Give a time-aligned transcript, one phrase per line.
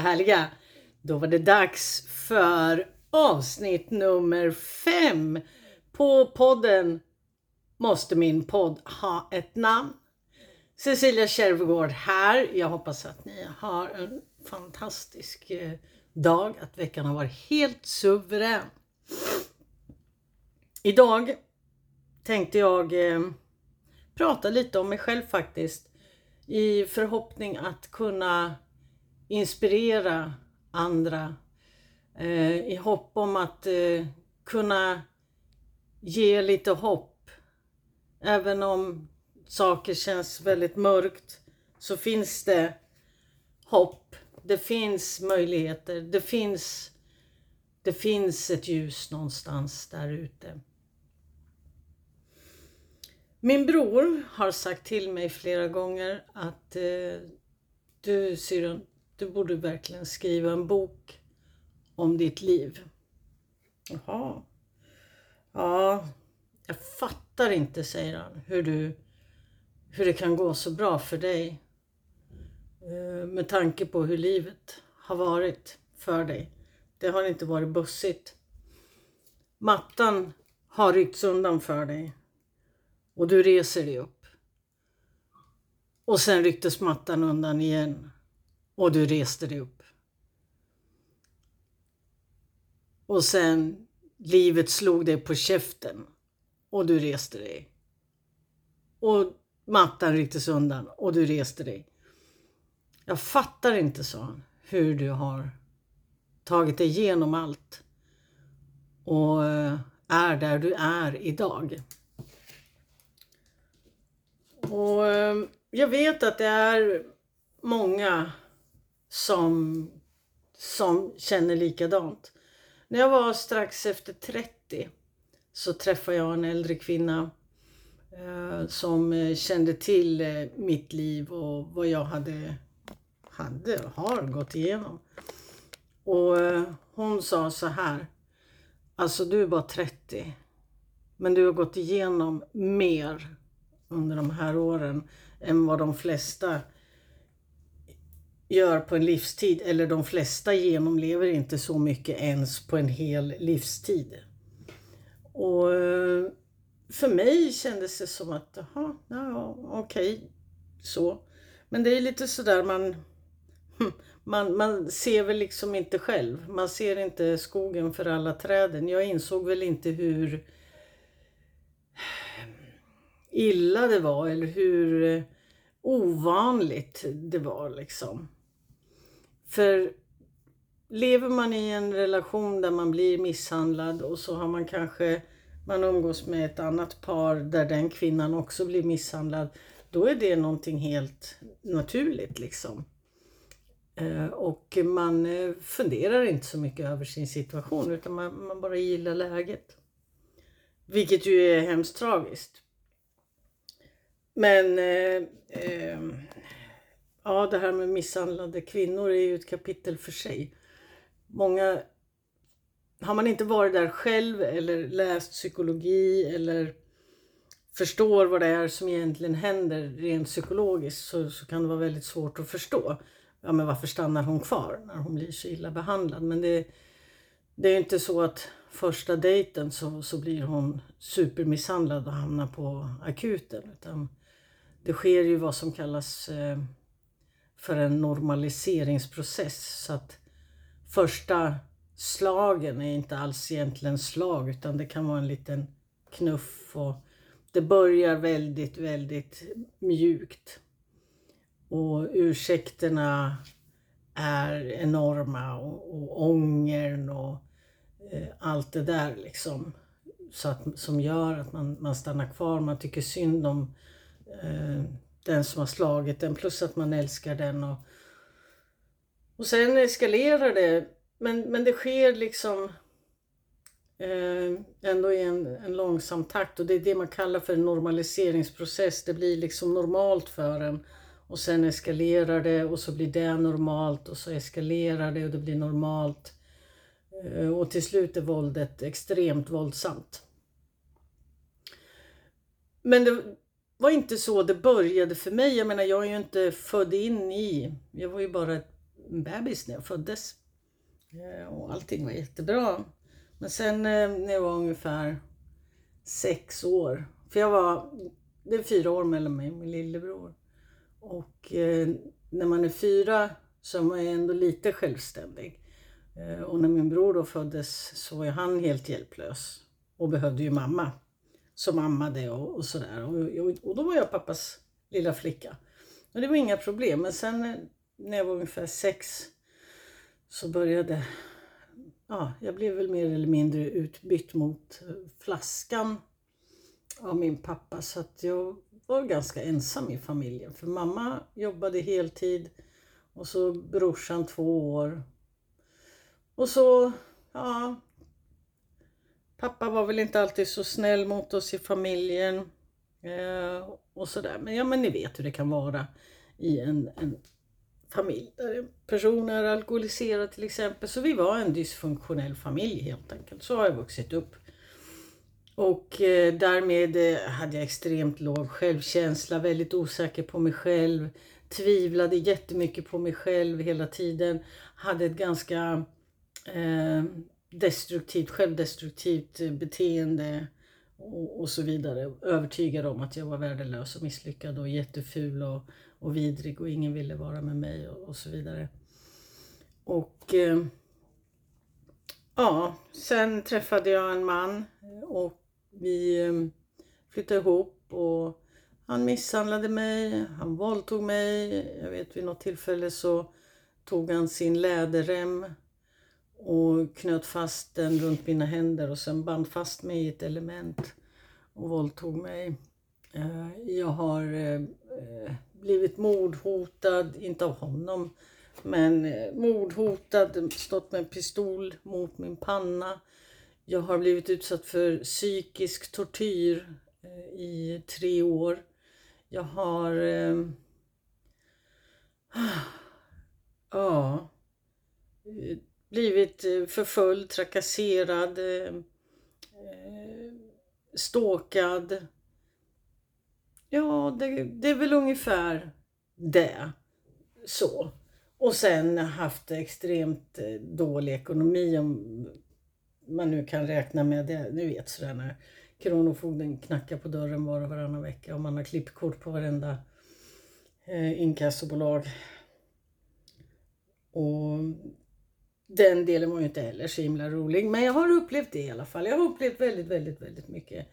[0.00, 0.46] härliga.
[1.02, 5.40] Då var det dags för avsnitt nummer fem
[5.92, 7.00] på podden
[7.80, 9.92] Måste min podd ha ett namn?
[10.76, 12.50] Cecilia Kärvegård här.
[12.54, 15.72] Jag hoppas att ni har en fantastisk eh,
[16.12, 18.64] dag, att veckan har varit helt suverän.
[20.82, 21.34] Idag
[22.24, 23.20] tänkte jag eh,
[24.14, 25.88] prata lite om mig själv faktiskt
[26.46, 28.54] i förhoppning att kunna
[29.28, 30.34] inspirera
[30.70, 31.36] andra
[32.18, 34.06] eh, i hopp om att eh,
[34.44, 35.02] kunna
[36.00, 37.30] ge lite hopp.
[38.20, 39.08] Även om
[39.46, 41.40] saker känns väldigt mörkt
[41.78, 42.74] så finns det
[43.64, 44.16] hopp.
[44.42, 46.00] Det finns möjligheter.
[46.00, 46.90] Det finns,
[47.82, 50.60] det finns ett ljus någonstans där ute.
[53.40, 56.82] Min bror har sagt till mig flera gånger att eh,
[58.00, 58.86] du syrran,
[59.18, 61.20] du borde verkligen skriva en bok
[61.94, 62.88] om ditt liv.
[63.90, 64.42] Jaha.
[65.52, 66.08] Ja,
[66.66, 68.96] jag fattar inte, säger han, hur, du,
[69.90, 71.62] hur det kan gå så bra för dig.
[72.80, 76.50] Eh, med tanke på hur livet har varit för dig.
[76.98, 78.36] Det har inte varit bussigt.
[79.58, 80.32] Mattan
[80.68, 82.12] har ryckts undan för dig
[83.14, 84.26] och du reser dig upp.
[86.04, 88.10] Och sen rycktes mattan undan igen
[88.78, 89.82] och du reste dig upp.
[93.06, 96.06] Och sen livet slog dig på käften
[96.70, 97.70] och du reste dig.
[99.00, 99.32] Och
[99.64, 101.86] mattan rycktes undan och du reste dig.
[103.04, 105.50] Jag fattar inte, sa han, hur du har
[106.44, 107.82] tagit dig igenom allt
[109.04, 111.82] och eh, är där du är idag.
[114.60, 115.36] Och eh,
[115.70, 117.02] jag vet att det är
[117.62, 118.32] många
[119.08, 119.90] som,
[120.58, 122.32] som känner likadant.
[122.88, 124.88] När jag var strax efter 30
[125.52, 127.30] så träffade jag en äldre kvinna
[128.10, 132.54] eh, som eh, kände till eh, mitt liv och vad jag hade,
[133.30, 134.98] hade och har gått igenom.
[136.04, 136.62] Och eh,
[136.94, 138.06] hon sa så här.
[138.96, 140.36] Alltså du är bara 30.
[141.16, 143.36] Men du har gått igenom mer
[143.88, 145.08] under de här åren
[145.40, 146.60] än vad de flesta
[148.48, 149.62] gör på en livstid.
[149.64, 154.14] Eller de flesta genomlever inte så mycket ens på en hel livstid.
[155.32, 156.24] Och eh,
[156.88, 160.28] för mig kändes det som att, jaha, ja, okej, okay,
[160.82, 161.22] så.
[161.68, 162.96] Men det är lite sådär man,
[163.78, 163.92] hm,
[164.24, 166.48] man, man ser väl liksom inte själv.
[166.48, 168.88] Man ser inte skogen för alla träden.
[168.88, 170.44] Jag insåg väl inte hur
[173.30, 175.22] illa det var eller hur eh,
[175.82, 178.28] ovanligt det var liksom.
[179.58, 179.92] För
[180.88, 185.22] lever man i en relation där man blir misshandlad och så har man kanske,
[185.66, 189.48] man umgås med ett annat par där den kvinnan också blir misshandlad.
[189.90, 192.84] Då är det någonting helt naturligt liksom.
[193.94, 198.76] Eh, och man eh, funderar inte så mycket över sin situation utan man, man bara
[198.76, 199.76] gillar läget.
[200.86, 202.62] Vilket ju är hemskt tragiskt.
[204.34, 205.98] Men eh, eh,
[207.28, 210.54] ja, det här med misshandlade kvinnor är ju ett kapitel för sig.
[211.26, 211.82] Många,
[213.00, 216.74] har man inte varit där själv eller läst psykologi eller
[217.78, 222.04] förstår vad det är som egentligen händer rent psykologiskt så, så kan det vara väldigt
[222.04, 222.96] svårt att förstå.
[223.40, 226.22] Ja, men varför stannar hon kvar när hon blir så illa behandlad?
[226.22, 226.66] Men det,
[227.54, 232.88] det är inte så att första dejten så, så blir hon supermisshandlad och hamnar på
[233.04, 233.62] akuten.
[233.72, 234.08] Utan
[234.82, 236.58] det sker ju vad som kallas eh,
[237.58, 239.84] för en normaliseringsprocess.
[239.84, 240.18] Så att
[240.86, 241.54] första
[241.94, 245.66] slagen är inte alls egentligen slag utan det kan vara en liten
[246.10, 246.94] knuff och
[247.52, 249.42] det börjar väldigt, väldigt
[249.78, 250.60] mjukt.
[251.68, 253.36] Och ursäkterna
[254.14, 257.36] är enorma och, och ångern och
[258.12, 259.72] eh, allt det där liksom.
[260.32, 263.74] Så att, som gör att man, man stannar kvar, man tycker synd om
[264.42, 264.84] eh,
[265.24, 267.64] den som har slagit den plus att man älskar den.
[267.64, 267.76] Och,
[269.36, 270.88] och sen eskalerar det.
[271.18, 272.64] Men, men det sker liksom
[273.98, 274.60] eh,
[274.90, 279.04] ändå i en, en långsam takt och det är det man kallar för en normaliseringsprocess.
[279.04, 280.84] Det blir liksom normalt för en
[281.28, 285.38] och sen eskalerar det och så blir det normalt och så eskalerar det och det
[285.38, 286.32] blir normalt.
[287.24, 290.22] Eh, och till slut är våldet extremt våldsamt.
[292.82, 293.22] Men det,
[293.78, 295.56] var inte så det började för mig.
[295.56, 297.74] Jag menar, jag är ju inte född in i...
[297.90, 298.60] Jag var ju bara
[299.10, 300.34] en bebis när jag föddes.
[301.12, 302.84] Eh, och allting var jättebra.
[303.38, 305.20] Men sen eh, när jag var ungefär
[306.04, 307.90] sex år, för jag var,
[308.42, 310.34] det är fyra år mellan mig och min lillebror.
[311.00, 311.88] Och eh,
[312.30, 315.60] när man är fyra så är man ju ändå lite självständig.
[316.46, 319.60] Och när min bror då föddes så var han helt hjälplös
[319.96, 320.92] och behövde ju mamma
[321.58, 323.02] som ammade och, och sådär.
[323.02, 324.58] Och, och, då var jag pappas
[324.90, 325.56] lilla flicka.
[326.12, 327.02] Och det var inga problem.
[327.02, 327.54] Men sen eh,
[327.96, 329.26] när jag var ungefär sex
[330.28, 331.06] så började
[332.06, 335.96] ja, jag blev väl mer eller mindre utbytt mot eh, flaskan
[337.00, 338.56] av min pappa så att jag
[338.86, 340.52] var ganska ensam i familjen.
[340.52, 342.50] För mamma jobbade heltid
[343.12, 345.02] och så brorsan två år.
[346.34, 346.92] Och så,
[347.32, 347.76] ja,
[349.40, 352.50] pappa var väl inte alltid så snäll mot oss i familjen.
[353.02, 354.38] Eh, och sådär.
[354.42, 355.86] Men ja, men ni vet hur det kan vara
[356.38, 357.16] i en, en
[357.88, 360.88] familj där en person är alkoholiserad till exempel.
[360.88, 363.42] Så vi var en dysfunktionell familj helt enkelt.
[363.42, 364.34] Så har jag vuxit upp.
[365.54, 371.08] Och eh, därmed eh, hade jag extremt låg självkänsla, väldigt osäker på mig själv.
[371.48, 374.38] Tvivlade jättemycket på mig själv hela tiden.
[374.74, 375.84] Hade ett ganska
[376.46, 377.04] eh,
[377.50, 380.46] destruktivt, självdestruktivt eh, beteende
[380.96, 382.12] och, och, så vidare.
[382.22, 385.62] Övertygad om att jag var värdelös och misslyckad och jätteful och,
[385.98, 388.68] och vidrig och ingen ville vara med mig och, och så vidare.
[389.84, 390.64] Och eh,
[392.34, 394.64] ja, sen träffade jag en man
[395.02, 396.32] och vi eh,
[397.10, 398.44] flyttade ihop och
[398.86, 401.78] han misshandlade mig, han våldtog mig.
[401.82, 403.32] Jag vet vid något tillfälle så
[403.84, 405.46] tog han sin läderrem
[406.38, 410.94] och knöt fast den runt mina händer och sen band fast mig i ett element
[411.52, 412.54] och våldtog mig.
[413.12, 414.60] Eh, jag har eh,
[415.52, 418.14] blivit mordhotad, inte av honom,
[418.62, 423.00] men eh, mordhotad, stått med en pistol mot min panna.
[423.64, 426.74] Jag har blivit utsatt för psykisk tortyr
[427.32, 428.62] i tre år.
[429.28, 429.92] Jag har...
[433.70, 434.28] Ja
[435.88, 438.74] blivit eh, förföljd, trakasserad, eh,
[439.54, 440.32] eh,
[440.94, 442.06] ståkad.
[443.70, 445.70] Ja, det, det är väl ungefär
[446.16, 446.72] det.
[447.46, 447.90] Så.
[448.38, 452.26] Och sen haft extremt dålig ekonomi om
[453.06, 454.50] man nu kan räkna med det.
[454.52, 455.36] Ni vet sådär när
[455.78, 459.78] Kronofogden knackar på dörren var och varannan vecka och man har klippkort på varenda
[460.84, 462.06] eh, inkassobolag.
[464.12, 464.58] Och
[465.68, 467.66] den delen var ju inte heller så himla rolig.
[467.66, 469.06] Men jag har upplevt det i alla fall.
[469.06, 470.86] Jag har upplevt väldigt, väldigt, väldigt mycket.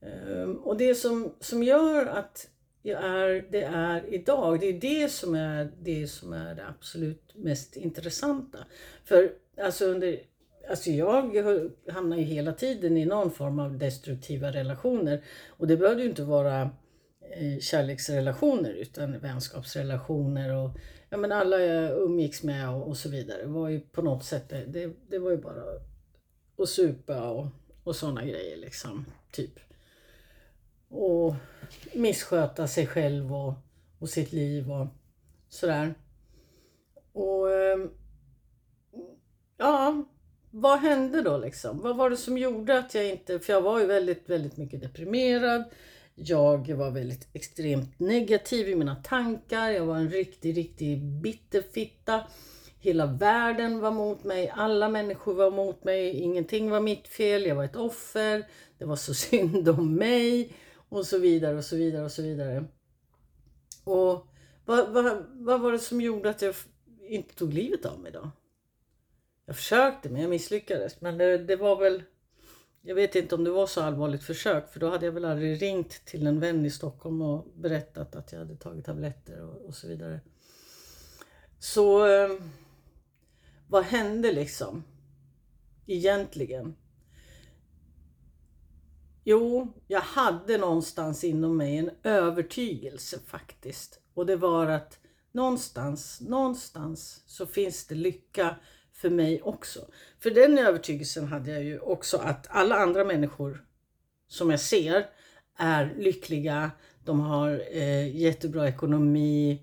[0.00, 2.48] Ehm, och det som, som gör att
[2.82, 7.32] jag är det är idag, det är det som är det som är det absolut
[7.34, 8.58] mest intressanta.
[9.04, 10.20] För alltså under
[10.70, 11.36] Alltså jag
[11.92, 15.24] hamnar ju hela tiden i någon form av destruktiva relationer.
[15.48, 16.70] Och det behöver ju inte vara
[17.60, 20.70] kärleksrelationer utan vänskapsrelationer och
[21.10, 24.48] ja, men alla jag umgicks med och, och, så vidare var ju på något sätt,
[24.48, 25.62] det, det var ju bara
[26.58, 27.46] att supa och,
[27.84, 29.04] och sådana grejer liksom.
[29.30, 29.60] Typ.
[30.88, 31.34] Och
[31.94, 33.54] missköta sig själv och,
[33.98, 34.86] och sitt liv och
[35.48, 35.94] sådär.
[37.12, 37.90] Och ehm,
[39.56, 40.04] ja,
[40.50, 41.80] vad hände då liksom?
[41.80, 44.80] Vad var det som gjorde att jag inte, för jag var ju väldigt, väldigt mycket
[44.80, 45.64] deprimerad.
[46.14, 49.70] Jag var väldigt extremt negativ i mina tankar.
[49.70, 52.26] Jag var en riktig, riktig bitterfitta.
[52.78, 54.52] Hela världen var mot mig.
[54.56, 56.10] Alla människor var mot mig.
[56.10, 57.46] Ingenting var mitt fel.
[57.46, 58.46] Jag var ett offer.
[58.78, 60.52] Det var så synd om mig.
[60.88, 62.64] Och så vidare och så vidare och så vidare.
[63.84, 64.26] Och
[64.64, 66.54] vad, vad, vad var det som gjorde att jag
[67.08, 68.30] inte tog livet av mig då?
[69.46, 71.00] Jag försökte men jag misslyckades.
[71.00, 72.02] Men det, det var väl
[72.86, 75.62] jag vet inte om det var så allvarligt försök för då hade jag väl aldrig
[75.62, 79.74] ringt till en vän i Stockholm och berättat att jag hade tagit tabletter och, och
[79.74, 80.20] så vidare.
[81.58, 82.30] Så eh,
[83.68, 84.84] vad hände liksom?
[85.86, 86.76] Egentligen?
[89.24, 94.00] Jo, jag hade någonstans inom mig en övertygelse faktiskt.
[94.14, 94.98] Och det var att
[95.32, 98.56] någonstans, någonstans så finns det lycka
[98.94, 99.86] för mig också.
[100.18, 103.64] För den övertygelsen hade jag ju också att alla andra människor
[104.28, 105.06] som jag ser
[105.56, 106.70] är lyckliga,
[107.04, 109.62] de har eh, jättebra ekonomi,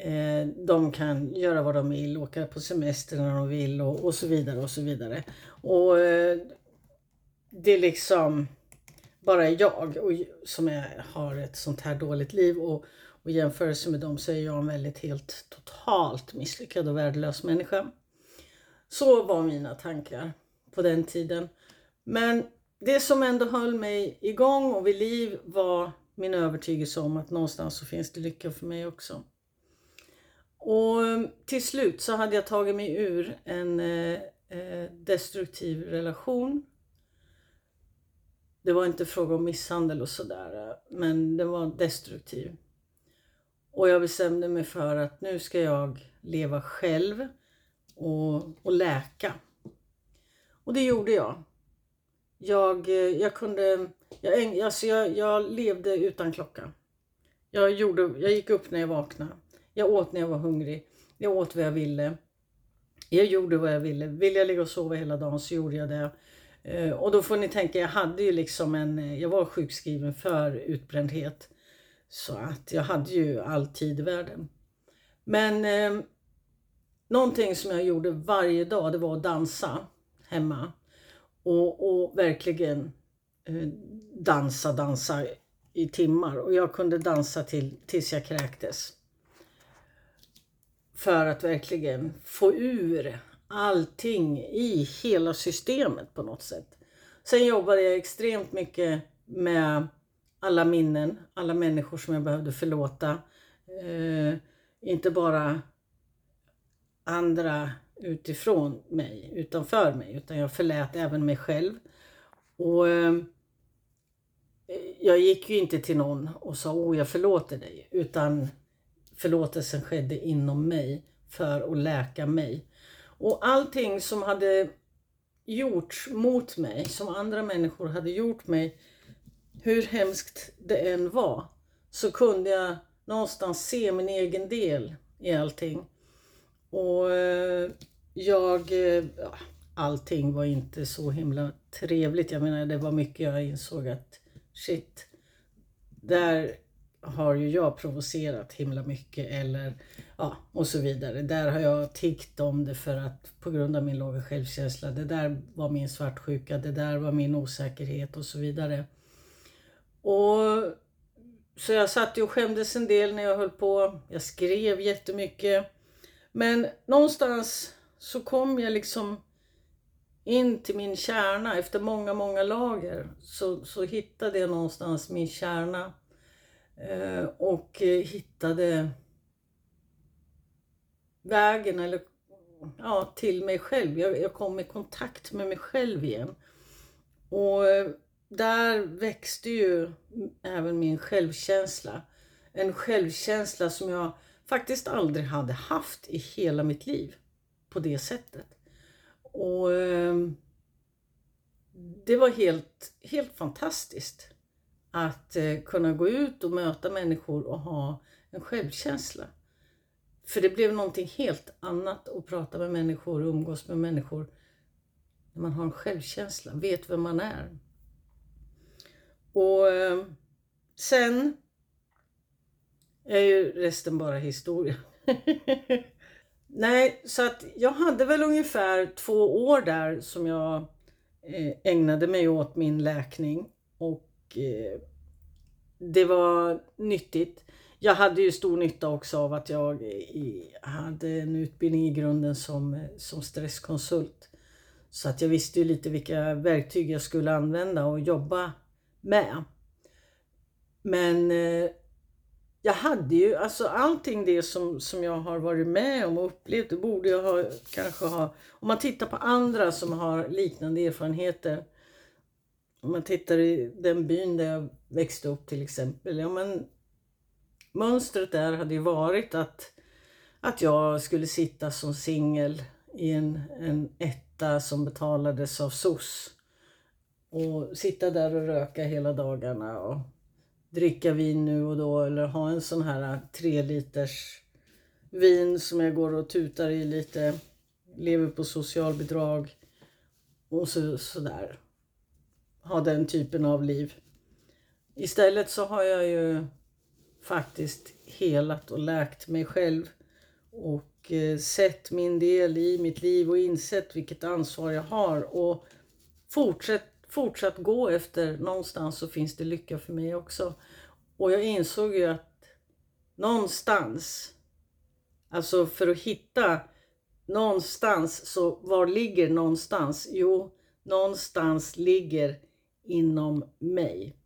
[0.00, 4.14] eh, de kan göra vad de vill, åka på semester när de vill och, och
[4.14, 5.24] så vidare och så vidare.
[5.62, 6.38] Och eh,
[7.50, 8.48] det är liksom
[9.20, 10.12] bara jag och,
[10.44, 12.84] som är, har ett sånt här dåligt liv och,
[13.22, 17.42] och i jämförelse med dem så är jag en väldigt helt totalt misslyckad och värdelös
[17.42, 17.92] människa.
[18.88, 20.32] Så var mina tankar
[20.70, 21.48] på den tiden.
[22.04, 22.46] Men
[22.78, 27.78] det som ändå höll mig igång och vid liv var min övertygelse om att någonstans
[27.78, 29.22] så finns det lycka för mig också.
[30.58, 36.66] Och ehm, till slut så hade jag tagit mig ur en eh, eh, destruktiv relation.
[38.62, 42.56] Det var inte fråga om misshandel och sådär, eh, men den var destruktiv.
[43.72, 47.28] Och jag bestämde mig för att nu ska jag leva själv
[47.98, 49.34] och, och läka.
[50.64, 51.42] Och det gjorde jag.
[52.38, 53.90] Jag, eh, jag kunde,
[54.20, 56.72] jag, alltså jag, jag levde utan klocka.
[57.50, 59.32] Jag, gjorde, jag gick upp när jag vaknade.
[59.74, 60.86] Jag åt när jag var hungrig.
[61.18, 62.16] Jag åt vad jag ville.
[63.10, 64.06] Jag gjorde vad jag ville.
[64.06, 66.10] Vill jag ligga och sova hela dagen så gjorde jag det.
[66.62, 70.54] Eh, och då får ni tänka, jag hade ju liksom en, jag var sjukskriven för
[70.54, 71.48] utbrändhet.
[72.08, 74.48] Så att jag hade ju all tid i världen.
[75.24, 76.04] Men eh,
[77.08, 79.86] någonting som jag gjorde varje dag det var att dansa
[80.28, 80.72] hemma.
[81.42, 82.92] Och, och verkligen
[83.44, 83.68] eh,
[84.14, 85.26] dansa, dansa
[85.72, 86.36] i timmar.
[86.36, 88.92] Och jag kunde dansa till, tills jag kräktes.
[90.94, 96.78] För att verkligen få ur allting i hela systemet på något sätt.
[97.24, 99.88] Sen jobbade jag extremt mycket med
[100.40, 103.10] alla minnen, alla människor som jag behövde förlåta.
[103.82, 104.34] Eh,
[104.80, 105.62] inte bara
[107.08, 111.74] andra utifrån mig, utanför mig, utan jag förlät även mig själv.
[112.56, 113.14] Och eh,
[115.00, 118.48] jag gick ju inte till någon och sa åh jag förlåter dig, utan
[119.16, 122.66] förlåtelsen skedde inom mig för att läka mig.
[123.00, 124.68] Och allting som hade
[125.44, 128.78] gjorts mot mig, som andra människor hade gjort mig,
[129.62, 131.44] hur hemskt det än var,
[131.90, 135.84] så kunde jag någonstans se min egen del i allting.
[136.70, 137.70] Och eh,
[138.14, 139.34] jag, eh, ja,
[139.74, 142.32] allting var inte så himla trevligt.
[142.32, 144.20] Jag menar, det var mycket jag insåg att
[144.52, 145.06] shit,
[145.90, 146.56] där
[147.00, 149.74] har ju jag provocerat himla mycket eller
[150.16, 151.22] ja, och så vidare.
[151.22, 154.90] Där har jag tiggt om det för att på grund av min låga självkänsla.
[154.90, 158.84] Det där var min svartsjuka, det där var min osäkerhet och så vidare.
[160.02, 160.74] Och
[161.56, 164.00] så jag satt ju och skämdes en del när jag höll på.
[164.08, 165.66] Jag skrev jättemycket.
[166.32, 169.16] Men någonstans så kom jag liksom
[170.24, 173.08] in till min kärna efter många, många lager.
[173.20, 175.92] Så, så hittade jag någonstans min kärna
[176.76, 178.90] eh, och eh, hittade
[181.22, 182.00] vägen eller,
[182.78, 183.98] ja, till mig själv.
[183.98, 186.34] Jag, jag kom i kontakt med mig själv igen.
[187.28, 187.90] Och eh,
[188.28, 189.92] där växte ju
[190.42, 192.02] även min självkänsla.
[192.52, 194.12] En självkänsla som jag
[194.48, 197.14] faktiskt aldrig hade haft i hela mitt liv
[197.68, 198.46] på det sättet.
[199.22, 200.36] Och ehm,
[202.06, 204.28] det var helt, helt fantastiskt
[204.90, 209.24] att eh, kunna gå ut och möta människor och ha en självkänsla.
[210.26, 214.30] För det blev någonting helt annat att prata med människor och umgås med människor
[215.32, 217.58] när man har en självkänsla, vet vem man är.
[219.32, 220.16] Och ehm,
[220.76, 221.36] sen
[223.08, 224.74] är ju resten bara historia.
[226.46, 230.56] Nej, så att jag hade väl ungefär två år där som jag
[231.22, 233.46] eh, ägnade mig åt min läkning
[233.78, 234.80] och eh,
[235.78, 237.44] det var nyttigt.
[237.78, 242.34] Jag hade ju stor nytta också av att jag eh, hade en utbildning i grunden
[242.34, 244.28] som, som stresskonsult.
[244.90, 248.52] Så att jag visste ju lite vilka verktyg jag skulle använda och jobba
[249.00, 249.44] med.
[250.82, 251.32] Men
[252.62, 256.70] jag hade ju, alltså allting det som, som jag har varit med om och upplevt,
[256.70, 261.64] det borde jag ha, kanske ha, om man tittar på andra som har liknande erfarenheter.
[262.80, 266.66] Om man tittar i den byn där jag växte upp till exempel, ja men
[267.72, 269.72] mönstret där hade ju varit att,
[270.40, 272.62] att jag skulle sitta som singel
[272.94, 276.30] i en, en etta som betalades av SOS
[277.30, 279.96] och sitta där och röka hela dagarna och
[280.70, 284.42] dricka vin nu och då eller ha en sån här äh, tre liters
[285.10, 287.34] vin som jag går och tutar i lite,
[287.96, 289.56] lever på socialbidrag
[290.48, 291.58] och så, sådär.
[292.62, 293.94] Ha den typen av liv.
[294.94, 296.44] Istället så har jag ju
[297.22, 299.88] faktiskt helat och läkt mig själv
[300.50, 305.66] och eh, sett min del i mitt liv och insett vilket ansvar jag har och
[306.28, 310.54] fortsatt, fortsatt gå efter någonstans så finns det lycka för mig också.
[311.16, 312.44] Och jag insåg ju att
[313.16, 314.34] någonstans,
[315.30, 316.60] alltså för att hitta
[317.26, 320.08] någonstans, så var ligger någonstans?
[320.12, 322.40] Jo, någonstans ligger
[322.84, 324.16] inom mig.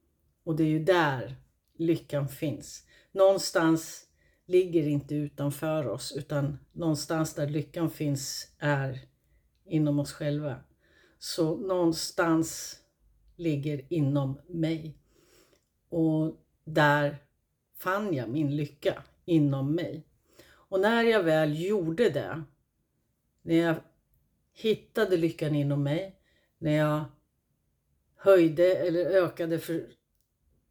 [0.44, 1.36] Och det är ju där
[1.78, 2.84] lyckan finns.
[3.12, 4.06] Någonstans
[4.46, 9.00] ligger inte utanför oss utan någonstans där lyckan finns är
[9.64, 10.56] inom oss själva.
[11.24, 12.78] Så någonstans
[13.36, 14.98] ligger inom mig.
[15.88, 17.16] Och där
[17.78, 20.06] fann jag min lycka inom mig.
[20.44, 22.42] Och när jag väl gjorde det,
[23.42, 23.74] när jag
[24.52, 26.16] hittade lyckan inom mig,
[26.58, 27.04] när jag
[28.16, 29.58] höjde eller ökade,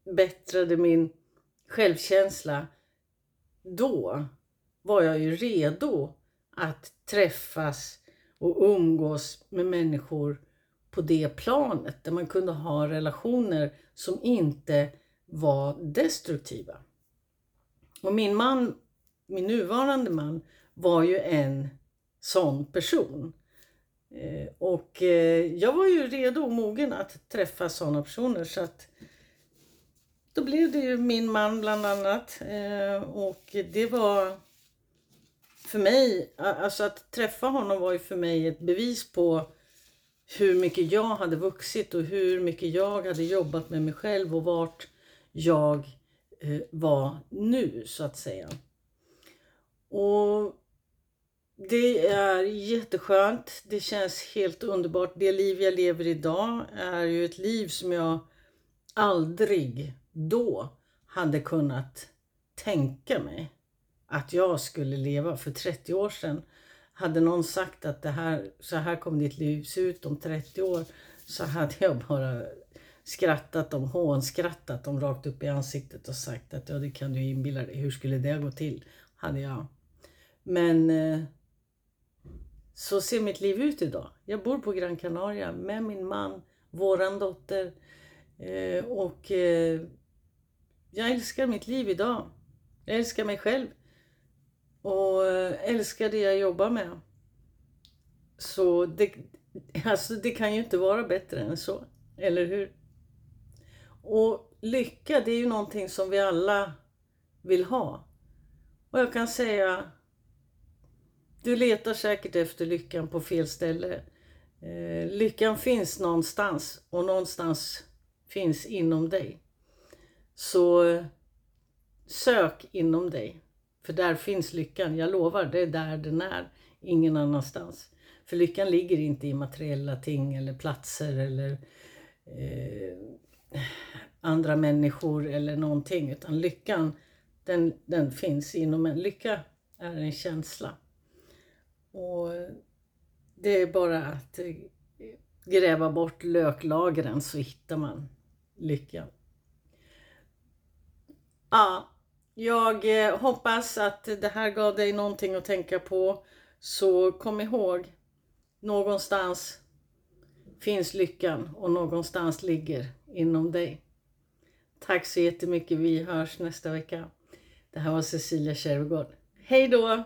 [0.04, 1.12] förbättrade min
[1.68, 2.66] självkänsla,
[3.62, 4.24] då
[4.82, 6.14] var jag ju redo
[6.56, 8.01] att träffas
[8.42, 10.40] och umgås med människor
[10.90, 14.88] på det planet där man kunde ha relationer som inte
[15.26, 16.76] var destruktiva.
[18.02, 18.74] Och min man,
[19.26, 20.40] min nuvarande man,
[20.74, 21.68] var ju en
[22.20, 23.32] sån person.
[24.14, 28.88] Eh, och eh, jag var ju redo och mogen att träffa sådana personer så att
[30.32, 32.40] då blev det ju min man bland annat.
[32.40, 34.38] Eh, och det var
[35.72, 39.52] för mig, alltså att träffa honom var ju för mig ett bevis på
[40.38, 44.44] hur mycket jag hade vuxit och hur mycket jag hade jobbat med mig själv och
[44.44, 44.88] vart
[45.32, 45.78] jag
[46.40, 48.48] eh, var nu så att säga.
[49.88, 50.54] Och
[51.56, 53.62] det är jätteskönt.
[53.68, 55.12] Det känns helt underbart.
[55.16, 58.18] Det liv jag lever idag är ju ett liv som jag
[58.94, 60.68] aldrig då
[61.06, 62.08] hade kunnat
[62.54, 63.50] tänka mig
[64.12, 66.42] att jag skulle leva för 30 år sedan.
[66.92, 70.62] Hade någon sagt att det här, så här kommer ditt liv se ut om 30
[70.62, 70.84] år
[71.24, 72.42] så hade jag bara
[73.04, 77.22] skrattat dem, hånskrattat dem rakt upp i ansiktet och sagt att ja, det kan du
[77.22, 77.76] inbilla dig.
[77.76, 78.84] Hur skulle det gå till?
[79.16, 79.66] Hade jag.
[80.42, 81.20] Men eh,
[82.74, 84.10] så ser mitt liv ut idag.
[84.24, 87.72] Jag bor på Gran Canaria med min man, våran dotter
[88.38, 89.80] eh, och eh,
[90.90, 92.30] jag älskar mitt liv idag.
[92.84, 93.66] Jag älskar mig själv
[94.82, 97.00] och eh, älskar det jag jobbar med.
[98.38, 99.14] Så det,
[99.84, 101.84] alltså det kan ju inte vara bättre än så,
[102.16, 102.72] eller hur?
[104.02, 106.72] Och lycka, det är ju någonting som vi alla
[107.42, 108.08] vill ha.
[108.90, 109.92] Och jag kan säga
[111.42, 114.02] du letar säkert efter lyckan på fel ställe.
[114.60, 117.84] Eh, lyckan finns någonstans och någonstans
[118.28, 119.42] finns inom dig.
[120.34, 121.04] Så eh,
[122.06, 123.44] sök inom dig.
[123.82, 124.96] För där finns lyckan.
[124.96, 126.48] Jag lovar, det är där den är.
[126.80, 127.92] Ingen annanstans.
[128.26, 131.50] För lyckan ligger inte i materiella ting eller platser eller
[132.24, 132.96] eh,
[134.20, 136.10] andra människor eller någonting.
[136.10, 136.92] Utan lyckan,
[137.44, 138.98] den, den finns inom en.
[138.98, 139.40] Lycka
[139.78, 140.76] är en känsla.
[141.92, 142.28] Och
[143.34, 144.54] det är bara att eh,
[145.44, 148.08] gräva bort löklagren så hittar man
[148.56, 149.08] lyckan.
[151.50, 151.91] Ja,
[152.34, 156.24] jag eh, hoppas att det här gav dig någonting att tänka på.
[156.58, 157.86] Så kom ihåg,
[158.60, 159.58] någonstans
[160.60, 163.80] finns lyckan och någonstans ligger inom dig.
[164.78, 165.78] Tack så jättemycket.
[165.78, 167.10] Vi hörs nästa vecka.
[167.70, 169.06] Det här var Cecilia Kärvegård.
[169.44, 170.04] Hej då!